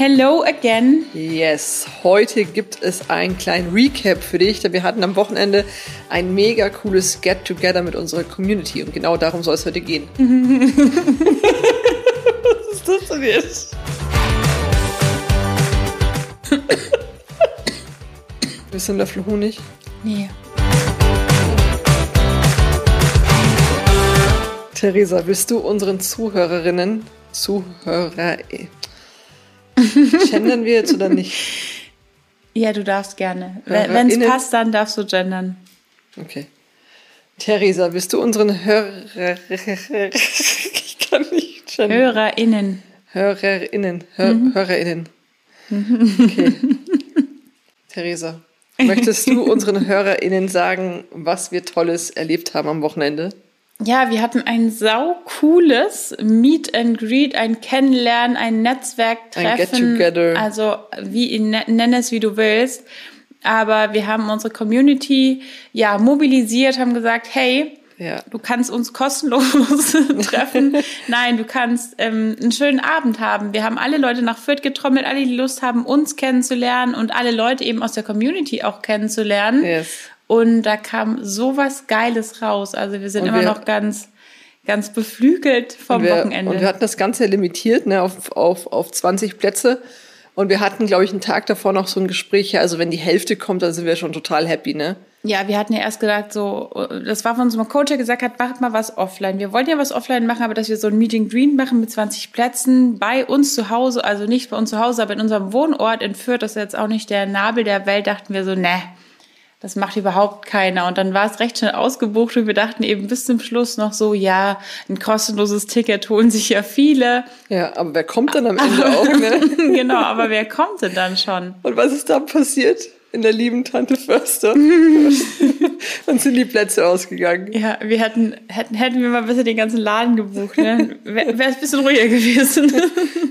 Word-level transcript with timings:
Hello 0.00 0.44
again. 0.44 1.06
Yes, 1.12 1.84
heute 2.04 2.44
gibt 2.44 2.80
es 2.84 3.10
einen 3.10 3.36
kleinen 3.36 3.72
Recap 3.72 4.22
für 4.22 4.38
dich, 4.38 4.60
denn 4.60 4.72
wir 4.72 4.84
hatten 4.84 5.02
am 5.02 5.16
Wochenende 5.16 5.64
ein 6.08 6.36
mega 6.36 6.70
cooles 6.70 7.20
Get-Together 7.20 7.82
mit 7.82 7.96
unserer 7.96 8.22
Community 8.22 8.80
und 8.84 8.94
genau 8.94 9.16
darum 9.16 9.42
soll 9.42 9.54
es 9.54 9.66
heute 9.66 9.80
gehen. 9.80 10.08
Was 12.44 12.74
ist 12.74 12.88
das 12.88 13.08
denn 13.08 13.22
jetzt? 13.24 13.76
Bist 18.70 18.88
du 18.88 18.92
ein 18.92 18.98
Löffel 18.98 19.26
Honig? 19.26 19.58
Nee. 20.04 20.30
Theresa, 24.76 25.26
willst 25.26 25.50
du 25.50 25.58
unseren 25.58 25.98
Zuhörerinnen, 25.98 27.04
Zuhörer, 27.32 28.36
gendern 30.30 30.64
wir 30.64 30.74
jetzt 30.74 30.94
oder 30.94 31.08
nicht? 31.08 31.32
Ja, 32.54 32.72
du 32.72 32.82
darfst 32.82 33.16
gerne. 33.16 33.62
Wenn 33.66 34.08
es 34.10 34.18
passt, 34.26 34.52
dann 34.52 34.72
darfst 34.72 34.96
du 34.98 35.06
gendern. 35.06 35.56
Okay. 36.16 36.46
Theresa, 37.38 37.92
willst 37.92 38.12
du 38.12 38.20
unseren 38.20 38.64
Hörer... 38.64 39.36
Ich 39.48 41.10
kann 41.10 41.24
nicht 41.30 41.76
gendern. 41.76 41.98
HörerInnen. 41.98 42.82
HörerInnen. 43.12 44.04
Hör 44.16 44.34
HörerInnen. 44.54 45.08
Okay. 45.70 46.52
Theresa, 47.88 48.40
möchtest 48.78 49.28
du 49.28 49.42
unseren 49.52 49.86
HörerInnen 49.86 50.48
sagen, 50.48 51.04
was 51.10 51.52
wir 51.52 51.64
Tolles 51.64 52.10
erlebt 52.10 52.54
haben 52.54 52.68
am 52.68 52.82
Wochenende? 52.82 53.30
Ja, 53.84 54.10
wir 54.10 54.20
hatten 54.22 54.42
ein 54.44 54.70
sau 54.70 55.14
cooles 55.38 56.16
Meet 56.20 56.74
and 56.74 56.98
Greet, 56.98 57.36
ein 57.36 57.60
Kennenlernen, 57.60 58.36
ein 58.36 58.62
Netzwerktreffen. 58.62 59.46
Ein 59.46 59.98
Get-Together. 59.98 60.40
Also 60.40 60.76
wie 61.00 61.38
ne- 61.38 61.64
nenn 61.68 61.92
es 61.94 62.10
wie 62.10 62.18
du 62.20 62.36
willst. 62.36 62.84
Aber 63.44 63.92
wir 63.94 64.08
haben 64.08 64.28
unsere 64.30 64.52
Community 64.52 65.42
ja 65.72 65.96
mobilisiert, 65.98 66.76
haben 66.76 66.92
gesagt, 66.92 67.28
hey, 67.32 67.78
Ja. 67.98 68.20
du 68.30 68.38
kannst 68.40 68.68
uns 68.68 68.92
kostenlos 68.92 69.44
treffen. 70.22 70.76
Nein, 71.06 71.36
du 71.36 71.44
kannst 71.44 71.94
ähm, 71.98 72.34
einen 72.40 72.50
schönen 72.50 72.80
Abend 72.80 73.20
haben. 73.20 73.52
Wir 73.52 73.62
haben 73.62 73.78
alle 73.78 73.96
Leute 73.98 74.22
nach 74.22 74.38
Fürth 74.38 74.60
getrommelt, 74.62 75.06
alle, 75.06 75.24
die 75.24 75.36
Lust 75.36 75.62
haben, 75.62 75.86
uns 75.86 76.16
kennenzulernen 76.16 76.96
und 76.96 77.14
alle 77.14 77.30
Leute 77.30 77.62
eben 77.62 77.80
aus 77.84 77.92
der 77.92 78.02
Community 78.02 78.62
auch 78.64 78.82
kennenzulernen. 78.82 79.64
Yes. 79.64 80.10
Und 80.28 80.62
da 80.62 80.76
kam 80.76 81.24
sowas 81.24 81.86
Geiles 81.88 82.40
raus. 82.42 82.74
Also 82.76 83.00
wir 83.00 83.10
sind 83.10 83.22
Und 83.22 83.28
immer 83.30 83.40
wir- 83.40 83.46
noch 83.48 83.64
ganz, 83.64 84.08
ganz 84.66 84.92
beflügelt 84.92 85.72
vom 85.72 85.96
Und 85.96 86.02
wir, 86.04 86.16
Wochenende. 86.18 86.52
Und 86.52 86.60
wir 86.60 86.68
hatten 86.68 86.80
das 86.80 86.96
Ganze 86.96 87.26
limitiert 87.26 87.86
ne, 87.86 88.00
auf, 88.02 88.30
auf, 88.32 88.66
auf 88.68 88.92
20 88.92 89.38
Plätze. 89.38 89.82
Und 90.34 90.50
wir 90.50 90.60
hatten, 90.60 90.86
glaube 90.86 91.02
ich, 91.04 91.10
einen 91.10 91.20
Tag 91.20 91.46
davor 91.46 91.72
noch 91.72 91.88
so 91.88 91.98
ein 91.98 92.06
Gespräch. 92.06 92.52
Ja, 92.52 92.60
also 92.60 92.78
wenn 92.78 92.92
die 92.92 92.96
Hälfte 92.98 93.34
kommt, 93.34 93.62
dann 93.62 93.72
sind 93.72 93.86
wir 93.86 93.96
schon 93.96 94.12
total 94.12 94.46
happy, 94.46 94.74
ne? 94.74 94.94
ja, 95.24 95.48
wir 95.48 95.58
hatten 95.58 95.72
ja 95.72 95.80
erst 95.80 95.98
gedacht, 95.98 96.32
so, 96.32 96.70
das 97.04 97.24
war 97.24 97.34
von 97.34 97.46
unserem 97.46 97.68
Coach, 97.68 97.86
der 97.88 97.96
gesagt 97.98 98.22
hat, 98.22 98.38
macht 98.38 98.60
mal 98.60 98.72
was 98.72 98.96
offline. 98.96 99.40
Wir 99.40 99.52
wollten 99.52 99.68
ja 99.68 99.76
was 99.76 99.90
offline 99.90 100.26
machen, 100.28 100.44
aber 100.44 100.54
dass 100.54 100.68
wir 100.68 100.76
so 100.76 100.86
ein 100.86 100.96
Meeting 100.96 101.28
Green 101.28 101.56
machen 101.56 101.80
mit 101.80 101.90
20 101.90 102.32
Plätzen 102.32 103.00
bei 103.00 103.26
uns 103.26 103.52
zu 103.56 103.68
Hause, 103.68 104.04
also 104.04 104.26
nicht 104.26 104.48
bei 104.48 104.56
uns 104.56 104.70
zu 104.70 104.78
Hause, 104.78 105.02
aber 105.02 105.14
in 105.14 105.20
unserem 105.20 105.52
Wohnort 105.52 106.02
in 106.02 106.14
Fürth, 106.14 106.40
das 106.42 106.52
ist 106.52 106.56
jetzt 106.56 106.78
auch 106.78 106.86
nicht 106.86 107.10
der 107.10 107.26
Nabel 107.26 107.64
der 107.64 107.84
Welt, 107.84 108.06
dachten 108.06 108.32
wir 108.32 108.44
so, 108.44 108.54
ne, 108.54 108.80
das 109.60 109.74
macht 109.74 109.96
überhaupt 109.96 110.46
keiner. 110.46 110.86
Und 110.86 110.98
dann 110.98 111.14
war 111.14 111.30
es 111.30 111.40
recht 111.40 111.58
schnell 111.58 111.72
ausgebucht 111.72 112.36
und 112.36 112.46
wir 112.46 112.54
dachten 112.54 112.84
eben 112.84 113.08
bis 113.08 113.24
zum 113.24 113.40
Schluss 113.40 113.76
noch 113.76 113.92
so, 113.92 114.14
ja, 114.14 114.60
ein 114.88 115.00
kostenloses 115.00 115.66
Ticket 115.66 116.08
holen 116.10 116.30
sich 116.30 116.48
ja 116.48 116.62
viele. 116.62 117.24
Ja, 117.48 117.76
aber 117.76 117.94
wer 117.94 118.04
kommt 118.04 118.34
dann 118.34 118.46
am 118.46 118.58
Ende 118.58 118.86
auch, 118.86 119.04
ne? 119.04 119.72
genau, 119.74 119.96
aber 119.96 120.30
wer 120.30 120.44
kommt 120.44 120.82
denn 120.82 120.94
dann 120.94 121.16
schon? 121.16 121.54
Und 121.62 121.76
was 121.76 121.92
ist 121.92 122.08
da 122.08 122.20
passiert? 122.20 122.80
In 123.10 123.22
der 123.22 123.32
lieben 123.32 123.64
Tante 123.64 123.96
Förster. 123.96 124.52
Dann 126.06 126.18
sind 126.18 126.34
die 126.34 126.44
Plätze 126.44 126.86
ausgegangen. 126.86 127.50
Ja, 127.52 127.78
wir 127.82 127.98
hätten, 127.98 128.36
hätten, 128.48 128.74
hätten 128.74 129.00
wir 129.00 129.08
mal 129.08 129.22
besser 129.22 129.44
den 129.44 129.56
ganzen 129.56 129.78
Laden 129.78 130.16
gebucht, 130.16 130.58
ne? 130.58 130.98
Wäre 131.04 131.32
es 131.32 131.54
ein 131.54 131.60
bisschen 131.60 131.80
ruhiger 131.80 132.06
gewesen. 132.06 132.70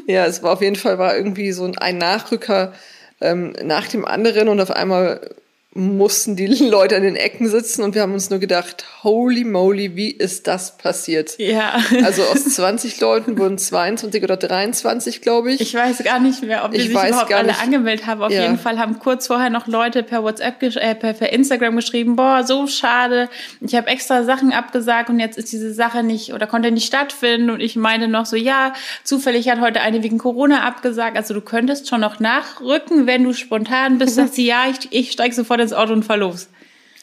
Ja, 0.08 0.26
es 0.26 0.42
war 0.42 0.54
auf 0.54 0.62
jeden 0.62 0.78
Fall 0.78 0.98
war 0.98 1.18
irgendwie 1.18 1.52
so 1.52 1.70
ein 1.78 1.98
Nachrücker 1.98 2.72
ähm, 3.20 3.54
nach 3.62 3.90
dem 3.90 4.06
anderen 4.06 4.48
und 4.48 4.62
auf 4.62 4.72
einmal 4.72 5.36
mussten 5.78 6.36
die 6.36 6.48
Leute 6.70 6.96
an 6.98 7.04
den 7.04 7.16
Ecken 7.16 7.48
sitzen 7.48 7.84
und 7.84 7.96
wir 7.96 8.02
haben 8.02 8.14
uns 8.14 8.30
nur 8.30 8.40
gedacht, 8.40 8.84
holy 9.04 9.44
moly, 9.44 9.96
wie 9.96 10.12
ist 10.12 10.48
das 10.48 10.78
passiert? 10.78 11.38
ja. 11.38 11.76
Also 12.04 12.24
aus 12.24 12.44
20 12.56 13.00
Leuten 13.00 13.38
wurden 13.38 13.58
22 13.58 14.24
oder 14.24 14.38
23, 14.38 15.22
glaube 15.22 15.52
ich. 15.54 15.62
Ich 15.62 15.74
weiß 15.74 16.04
gar 16.04 16.20
nicht 16.20 16.42
mehr, 16.44 16.66
ob 16.66 16.72
die 16.72 16.78
Ich 16.78 16.84
sich 16.88 16.92
überhaupt 16.92 17.34
alle 17.34 17.48
nicht. 17.48 17.62
angemeldet 17.62 18.06
haben. 18.08 18.22
Auf 18.22 18.32
Ja. 18.32 18.42
jeden 18.42 18.58
Fall 18.58 18.80
haben 18.80 19.00
kurz 19.00 19.28
vorher 19.28 19.50
noch 19.50 19.68
Leute 19.68 20.04
per 20.04 20.24
WhatsApp, 20.24 20.62
äh, 20.64 20.96
per, 20.96 21.14
per 21.14 21.32
Instagram 21.32 21.76
geschrieben, 21.76 22.16
boah, 22.16 22.44
so 22.46 22.68
schade. 22.68 23.30
Ich 23.62 23.76
habe 23.76 23.88
extra 23.88 24.24
Sachen 24.24 24.52
abgesagt 24.54 25.10
und 25.10 25.20
jetzt 25.20 25.38
ist 25.38 25.52
diese 25.52 25.74
Sache 25.74 26.04
nicht 26.04 26.34
oder 26.34 26.48
konnte 26.48 26.72
nicht 26.72 26.88
stattfinden. 26.88 27.50
Und 27.52 27.60
ich 27.60 27.76
meinte 27.76 28.08
noch 28.08 28.26
so, 28.26 28.36
ja, 28.36 28.74
zufällig 29.04 29.50
hat 29.50 29.62
heute 29.62 29.82
eine 29.82 30.02
wegen 30.04 30.18
Corona 30.18 30.64
abgesagt. 30.66 31.18
Also 31.18 31.34
du 31.34 31.42
könntest 31.42 31.88
schon 31.88 32.02
noch 32.02 32.20
nachrücken, 32.20 33.06
wenn 33.08 33.24
du 33.24 33.34
spontan 33.34 33.98
bist, 34.00 34.16
sagst 34.16 34.38
du, 34.38 34.42
ja, 34.42 34.64
ich, 34.70 34.88
ich 34.92 35.12
steig 35.12 35.34
sofort 35.34 35.67
ins 35.68 35.74
Auto 35.74 35.94
und 35.94 36.04
fahr 36.04 36.18
los. 36.18 36.48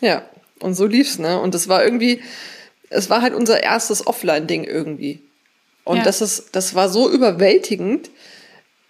Ja, 0.01 0.23
und 0.61 0.75
so 0.75 0.87
lief's, 0.87 1.19
ne? 1.19 1.41
Und 1.41 1.55
das 1.55 1.69
war 1.69 1.85
irgendwie, 1.85 2.21
es 2.91 3.11
war 3.11 3.23
halt 3.23 3.35
unser 3.35 3.63
erstes 3.63 4.07
Offline-Ding 4.07 4.65
irgendwie. 4.65 5.21
Und 5.85 5.99
Ja. 5.99 6.03
das 6.05 6.21
ist, 6.21 6.49
das 6.53 6.75
war 6.75 6.89
so 6.89 7.11
überwältigend, 7.11 8.11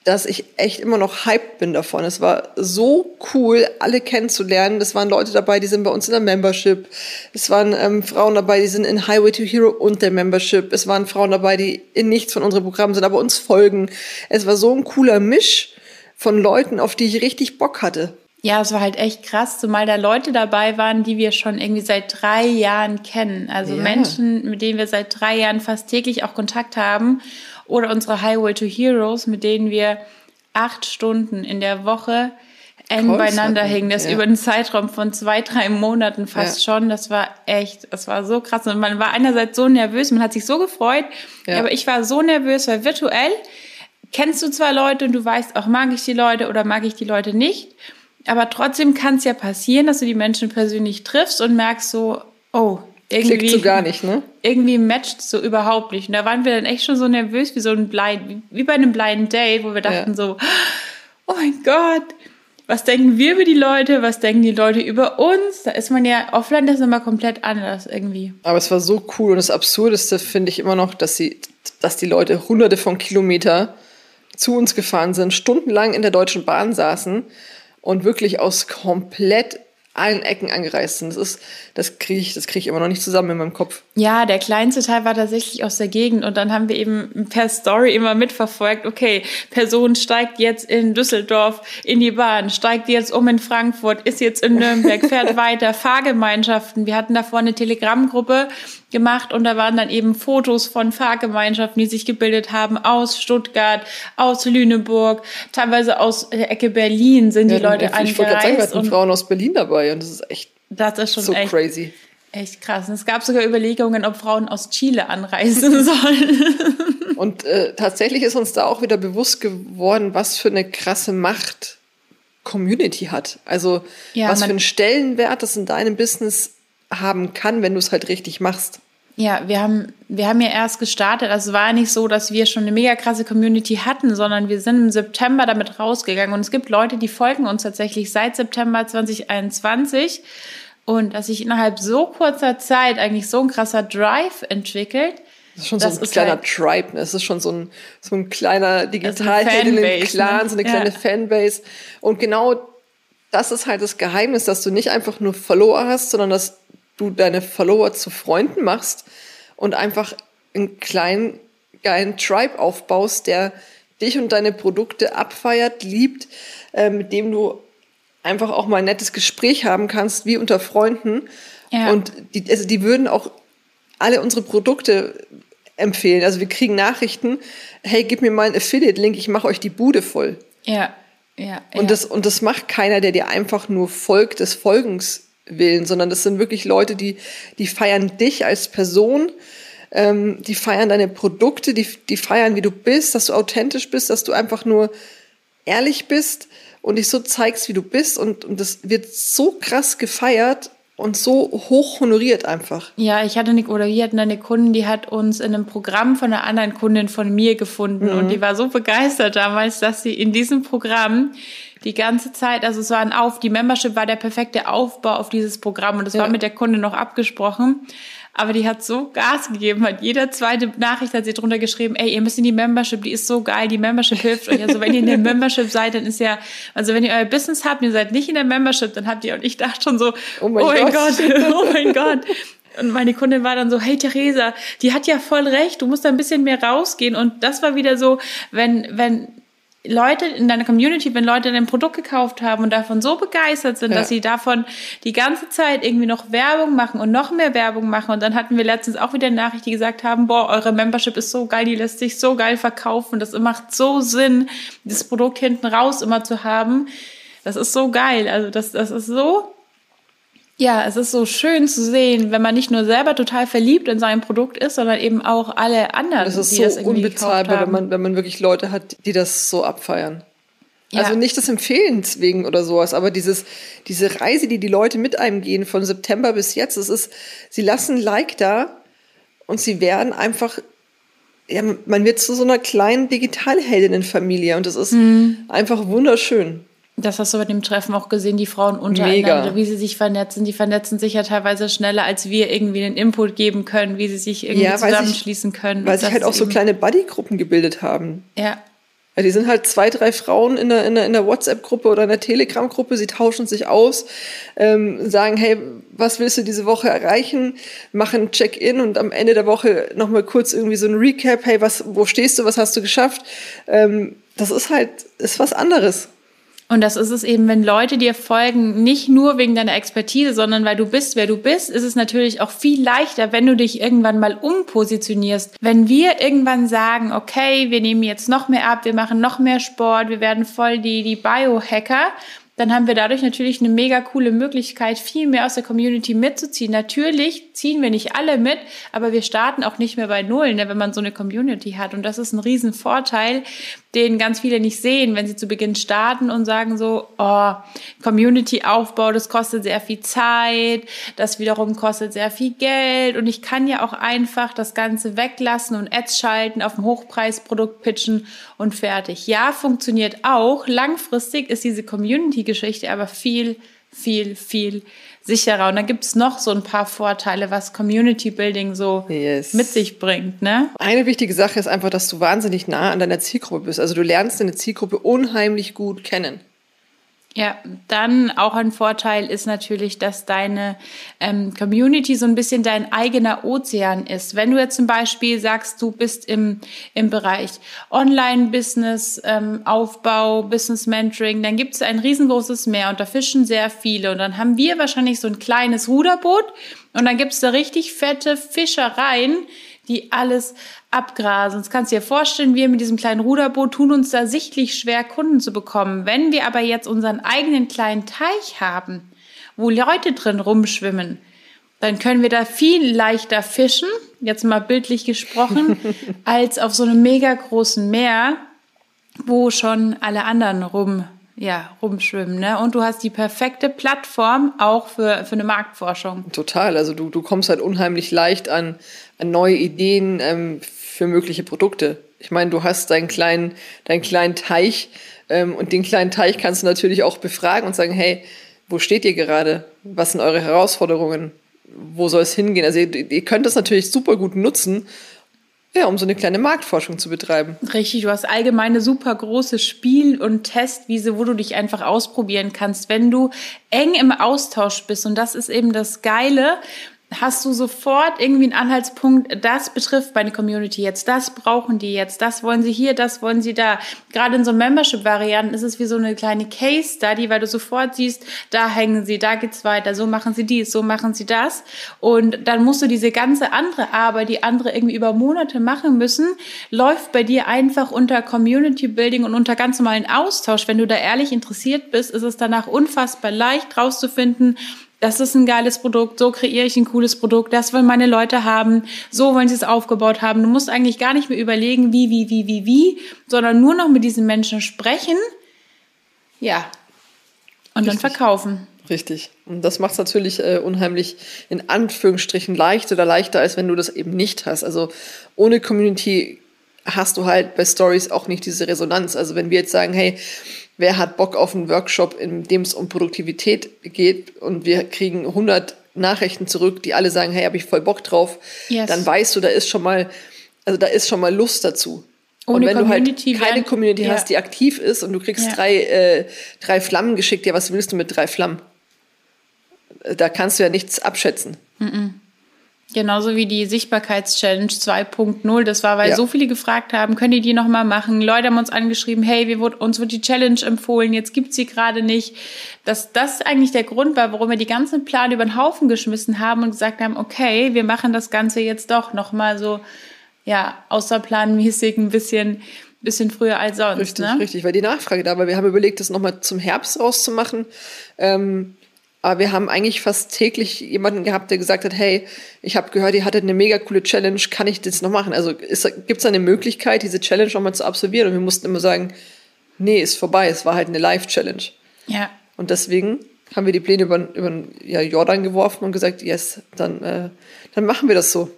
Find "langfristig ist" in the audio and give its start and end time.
360.66-361.64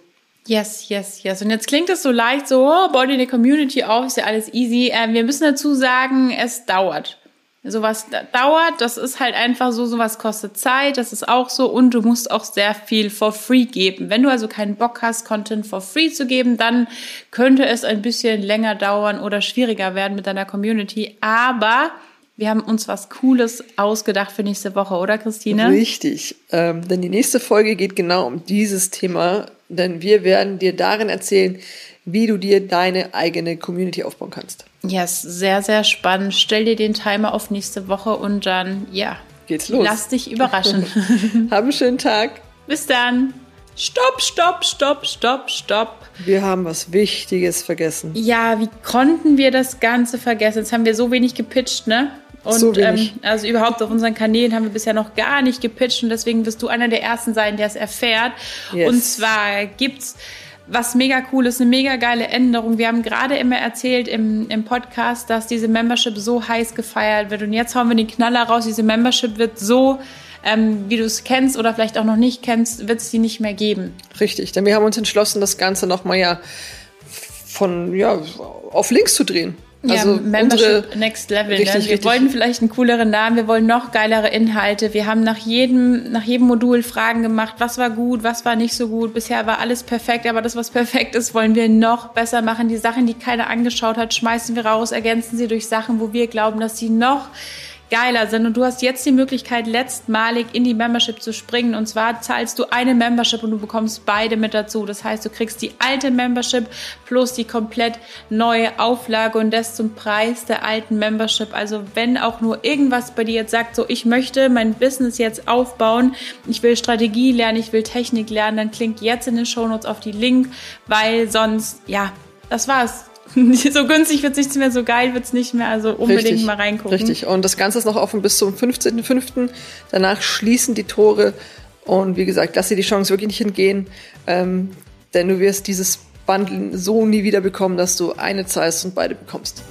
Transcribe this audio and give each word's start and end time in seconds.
Yes, 0.47 0.89
yes, 0.89 1.23
yes. 1.23 1.41
Und 1.41 1.49
jetzt 1.49 1.67
klingt 1.67 1.89
es 1.89 2.03
so 2.03 2.11
leicht, 2.11 2.49
so, 2.49 2.67
oh, 2.67 2.91
Body 2.91 3.13
in 3.13 3.19
der 3.19 3.27
Community 3.27 3.83
auf, 3.83 4.07
ist 4.07 4.17
ja 4.17 4.25
alles 4.25 4.53
easy. 4.53 4.89
Äh, 4.89 5.13
wir 5.13 5.23
müssen 5.23 5.43
dazu 5.43 5.75
sagen, 5.75 6.31
es 6.37 6.65
dauert 6.65 7.17
sowas 7.63 8.05
dauert, 8.31 8.79
das 8.79 8.97
ist 8.97 9.19
halt 9.19 9.35
einfach 9.35 9.71
so, 9.71 9.85
sowas 9.85 10.19
kostet 10.19 10.57
Zeit, 10.57 10.97
das 10.97 11.11
ist 11.11 11.27
auch 11.27 11.49
so 11.49 11.69
und 11.69 11.91
du 11.91 12.01
musst 12.01 12.31
auch 12.31 12.43
sehr 12.43 12.73
viel 12.73 13.09
for 13.09 13.31
free 13.31 13.65
geben. 13.65 14.09
Wenn 14.09 14.23
du 14.23 14.29
also 14.29 14.47
keinen 14.47 14.75
Bock 14.75 15.01
hast, 15.01 15.25
Content 15.25 15.65
for 15.65 15.81
free 15.81 16.09
zu 16.09 16.27
geben, 16.27 16.57
dann 16.57 16.87
könnte 17.31 17.65
es 17.65 17.83
ein 17.83 18.01
bisschen 18.01 18.41
länger 18.41 18.75
dauern 18.75 19.19
oder 19.19 19.41
schwieriger 19.41 19.95
werden 19.95 20.15
mit 20.15 20.27
deiner 20.27 20.45
Community, 20.45 21.17
aber 21.21 21.91
wir 22.37 22.49
haben 22.49 22.61
uns 22.61 22.87
was 22.87 23.09
Cooles 23.09 23.63
ausgedacht 23.77 24.31
für 24.31 24.43
nächste 24.43 24.75
Woche, 24.75 24.93
oder 24.93 25.17
Christine? 25.17 25.71
Richtig, 25.71 26.35
ähm, 26.51 26.87
denn 26.87 27.01
die 27.01 27.09
nächste 27.09 27.39
Folge 27.39 27.75
geht 27.75 27.95
genau 27.95 28.27
um 28.27 28.45
dieses 28.45 28.91
Thema, 28.91 29.47
denn 29.69 30.03
wir 30.03 30.23
werden 30.23 30.59
dir 30.59 30.75
darin 30.75 31.09
erzählen, 31.09 31.59
wie 32.05 32.27
du 32.27 32.37
dir 32.37 32.65
deine 32.65 33.15
eigene 33.15 33.57
Community 33.57 34.03
aufbauen 34.03 34.29
kannst. 34.29 34.66
Yes, 34.83 35.21
sehr, 35.21 35.61
sehr 35.61 35.83
spannend. 35.83 36.33
Stell 36.33 36.65
dir 36.65 36.75
den 36.75 36.93
Timer 36.93 37.33
auf 37.33 37.49
nächste 37.49 37.87
Woche 37.87 38.15
und 38.15 38.45
dann, 38.45 38.87
ja, 38.91 39.17
geht's 39.47 39.69
los. 39.69 39.83
Lass 39.83 40.07
dich 40.07 40.31
überraschen. 40.31 40.85
Hab 41.51 41.63
einen 41.63 41.71
schönen 41.71 41.97
Tag. 41.97 42.41
Bis 42.67 42.85
dann. 42.85 43.33
Stopp, 43.75 44.21
stopp, 44.21 44.65
stopp, 44.65 45.05
stopp, 45.05 45.49
stopp. 45.49 46.09
Wir 46.25 46.41
haben 46.41 46.65
was 46.65 46.91
Wichtiges 46.91 47.61
vergessen. 47.61 48.11
Ja, 48.15 48.59
wie 48.59 48.69
konnten 48.83 49.37
wir 49.37 49.51
das 49.51 49.79
Ganze 49.79 50.17
vergessen? 50.17 50.59
Jetzt 50.59 50.73
haben 50.73 50.85
wir 50.85 50.95
so 50.95 51.11
wenig 51.11 51.35
gepitcht, 51.35 51.85
ne? 51.85 52.11
Und 52.43 52.59
so 52.59 52.73
ähm, 52.75 53.09
also 53.23 53.45
überhaupt 53.45 53.83
auf 53.83 53.91
unseren 53.91 54.13
Kanälen 54.13 54.53
haben 54.53 54.63
wir 54.63 54.71
bisher 54.71 54.93
noch 54.93 55.15
gar 55.15 55.41
nicht 55.41 55.61
gepitcht 55.61 56.01
und 56.01 56.09
deswegen 56.09 56.45
wirst 56.45 56.61
du 56.61 56.69
einer 56.69 56.87
der 56.87 57.03
ersten 57.03 57.33
sein, 57.33 57.57
der 57.57 57.67
es 57.67 57.75
erfährt. 57.75 58.31
Yes. 58.73 58.89
Und 58.89 59.03
zwar 59.03 59.65
gibt's 59.65 60.15
was 60.67 60.95
mega 60.95 61.23
cool 61.31 61.45
ist, 61.45 61.61
eine 61.61 61.69
mega 61.69 61.95
geile 61.95 62.27
Änderung. 62.27 62.77
Wir 62.77 62.87
haben 62.87 63.01
gerade 63.01 63.37
immer 63.37 63.57
erzählt 63.57 64.07
im, 64.07 64.49
im 64.49 64.65
Podcast, 64.65 65.29
dass 65.29 65.47
diese 65.47 65.67
Membership 65.67 66.17
so 66.17 66.47
heiß 66.47 66.75
gefeiert 66.75 67.29
wird. 67.29 67.41
Und 67.41 67.53
jetzt 67.53 67.75
hauen 67.75 67.87
wir 67.87 67.95
den 67.95 68.07
Knaller 68.07 68.43
raus. 68.43 68.65
Diese 68.65 68.83
Membership 68.83 69.37
wird 69.37 69.59
so, 69.59 69.99
ähm, 70.43 70.85
wie 70.89 70.97
du 70.97 71.03
es 71.03 71.23
kennst 71.23 71.57
oder 71.57 71.73
vielleicht 71.73 71.97
auch 71.97 72.03
noch 72.03 72.15
nicht 72.15 72.43
kennst, 72.43 72.87
wird 72.87 72.99
es 72.99 73.11
die 73.11 73.19
nicht 73.19 73.39
mehr 73.39 73.53
geben. 73.53 73.93
Richtig, 74.19 74.51
denn 74.51 74.65
wir 74.65 74.75
haben 74.75 74.85
uns 74.85 74.97
entschlossen, 74.97 75.41
das 75.41 75.57
Ganze 75.57 75.87
nochmal 75.87 76.17
ja 76.17 76.39
von, 77.45 77.95
ja, 77.95 78.19
auf 78.71 78.91
links 78.91 79.15
zu 79.15 79.23
drehen. 79.23 79.57
Also 79.83 80.15
ja, 80.15 80.21
Membership 80.21 80.95
Next 80.95 81.29
Level. 81.29 81.53
Ne? 81.53 81.59
Richtig, 81.59 81.75
ne? 81.75 81.83
Wir 81.83 81.91
richtig. 81.91 82.05
wollten 82.05 82.29
vielleicht 82.29 82.61
einen 82.61 82.69
cooleren 82.69 83.09
Namen, 83.09 83.35
wir 83.35 83.47
wollen 83.47 83.65
noch 83.65 83.91
geilere 83.91 84.29
Inhalte. 84.29 84.93
Wir 84.93 85.05
haben 85.05 85.21
nach 85.21 85.37
jedem, 85.37 86.11
nach 86.11 86.23
jedem 86.23 86.47
Modul 86.47 86.81
Fragen 86.83 87.21
gemacht, 87.21 87.55
was 87.59 87.77
war 87.77 87.89
gut, 87.89 88.23
was 88.23 88.43
war 88.43 88.55
nicht 88.55 88.73
so 88.73 88.87
gut. 88.87 89.13
Bisher 89.13 89.45
war 89.45 89.59
alles 89.59 89.83
perfekt, 89.83 90.25
aber 90.25 90.41
das, 90.41 90.55
was 90.55 90.71
perfekt 90.71 91.15
ist, 91.15 91.33
wollen 91.33 91.55
wir 91.55 91.69
noch 91.69 92.09
besser 92.09 92.41
machen. 92.41 92.69
Die 92.69 92.77
Sachen, 92.77 93.05
die 93.05 93.13
keiner 93.13 93.49
angeschaut 93.49 93.97
hat, 93.97 94.13
schmeißen 94.13 94.55
wir 94.55 94.65
raus, 94.65 94.91
ergänzen 94.91 95.37
sie 95.37 95.47
durch 95.47 95.67
Sachen, 95.67 95.99
wo 95.99 96.11
wir 96.11 96.27
glauben, 96.27 96.59
dass 96.59 96.77
sie 96.77 96.89
noch 96.89 97.29
geiler 97.89 98.27
sind. 98.27 98.45
Und 98.45 98.57
du 98.57 98.63
hast 98.63 98.81
jetzt 98.81 99.05
die 99.05 99.11
Möglichkeit, 99.11 99.67
letztmalig 99.67 100.47
in 100.53 100.63
die 100.63 100.73
Membership 100.73 101.21
zu 101.21 101.33
springen. 101.33 101.75
Und 101.75 101.87
zwar 101.87 102.21
zahlst 102.21 102.59
du 102.59 102.65
eine 102.69 102.93
Membership 102.93 103.43
und 103.43 103.51
du 103.51 103.59
bekommst 103.59 104.05
beide 104.05 104.37
mit 104.37 104.53
dazu. 104.53 104.85
Das 104.85 105.03
heißt, 105.03 105.25
du 105.25 105.29
kriegst 105.29 105.61
die 105.61 105.71
alte 105.79 106.11
Membership 106.11 106.67
plus 107.05 107.33
die 107.33 107.45
komplett 107.45 107.99
neue 108.29 108.79
Auflage 108.79 109.37
und 109.37 109.51
das 109.51 109.75
zum 109.75 109.93
Preis 109.93 110.45
der 110.45 110.63
alten 110.63 110.97
Membership. 110.97 111.55
Also 111.55 111.83
wenn 111.93 112.17
auch 112.17 112.41
nur 112.41 112.63
irgendwas 112.63 113.11
bei 113.11 113.23
dir 113.23 113.35
jetzt 113.35 113.51
sagt, 113.51 113.75
so 113.75 113.85
ich 113.87 114.05
möchte 114.05 114.49
mein 114.49 114.73
Business 114.73 115.17
jetzt 115.17 115.47
aufbauen, 115.47 116.15
ich 116.47 116.63
will 116.63 116.75
Strategie 116.75 117.31
lernen, 117.31 117.57
ich 117.57 117.73
will 117.73 117.83
Technik 117.83 118.29
lernen, 118.29 118.57
dann 118.57 118.71
klingt 118.71 119.01
jetzt 119.01 119.27
in 119.27 119.35
den 119.35 119.45
Shownotes 119.45 119.85
auf 119.85 119.99
die 119.99 120.11
Link, 120.11 120.49
weil 120.87 121.29
sonst, 121.29 121.81
ja, 121.87 122.11
das 122.49 122.67
war's. 122.67 123.05
so 123.71 123.87
günstig 123.87 124.23
wird 124.23 124.37
es 124.37 124.47
nicht 124.47 124.55
mehr, 124.55 124.71
so 124.71 124.83
geil 124.83 125.13
wird 125.13 125.25
es 125.25 125.33
nicht 125.33 125.53
mehr. 125.53 125.69
Also 125.69 125.91
unbedingt 125.91 126.25
richtig, 126.25 126.45
mal 126.45 126.55
reingucken. 126.55 126.91
Richtig. 126.91 127.27
Und 127.27 127.45
das 127.45 127.57
Ganze 127.57 127.77
ist 127.77 127.85
noch 127.85 127.95
offen 127.95 128.21
bis 128.21 128.37
zum 128.37 128.53
15.05. 128.55 129.49
Danach 129.91 130.21
schließen 130.21 130.73
die 130.75 130.85
Tore 130.85 131.33
Und 131.85 132.17
wie 132.17 132.25
gesagt, 132.25 132.55
lass 132.55 132.69
dir 132.69 132.75
die 132.75 132.81
Chance 132.81 133.11
wirklich 133.11 133.27
nicht 133.27 133.41
entgehen, 133.41 133.87
ähm, 134.25 134.71
denn 135.13 135.27
du 135.29 135.39
wirst 135.39 135.67
dieses 135.67 135.99
Bundle 136.25 136.77
so 136.77 137.05
nie 137.05 137.23
wieder 137.23 137.41
bekommen, 137.41 137.77
dass 137.77 137.95
du 137.95 138.13
eine 138.13 138.45
zahlst 138.45 138.83
und 138.85 138.95
beide 138.95 139.15
bekommst. 139.15 139.63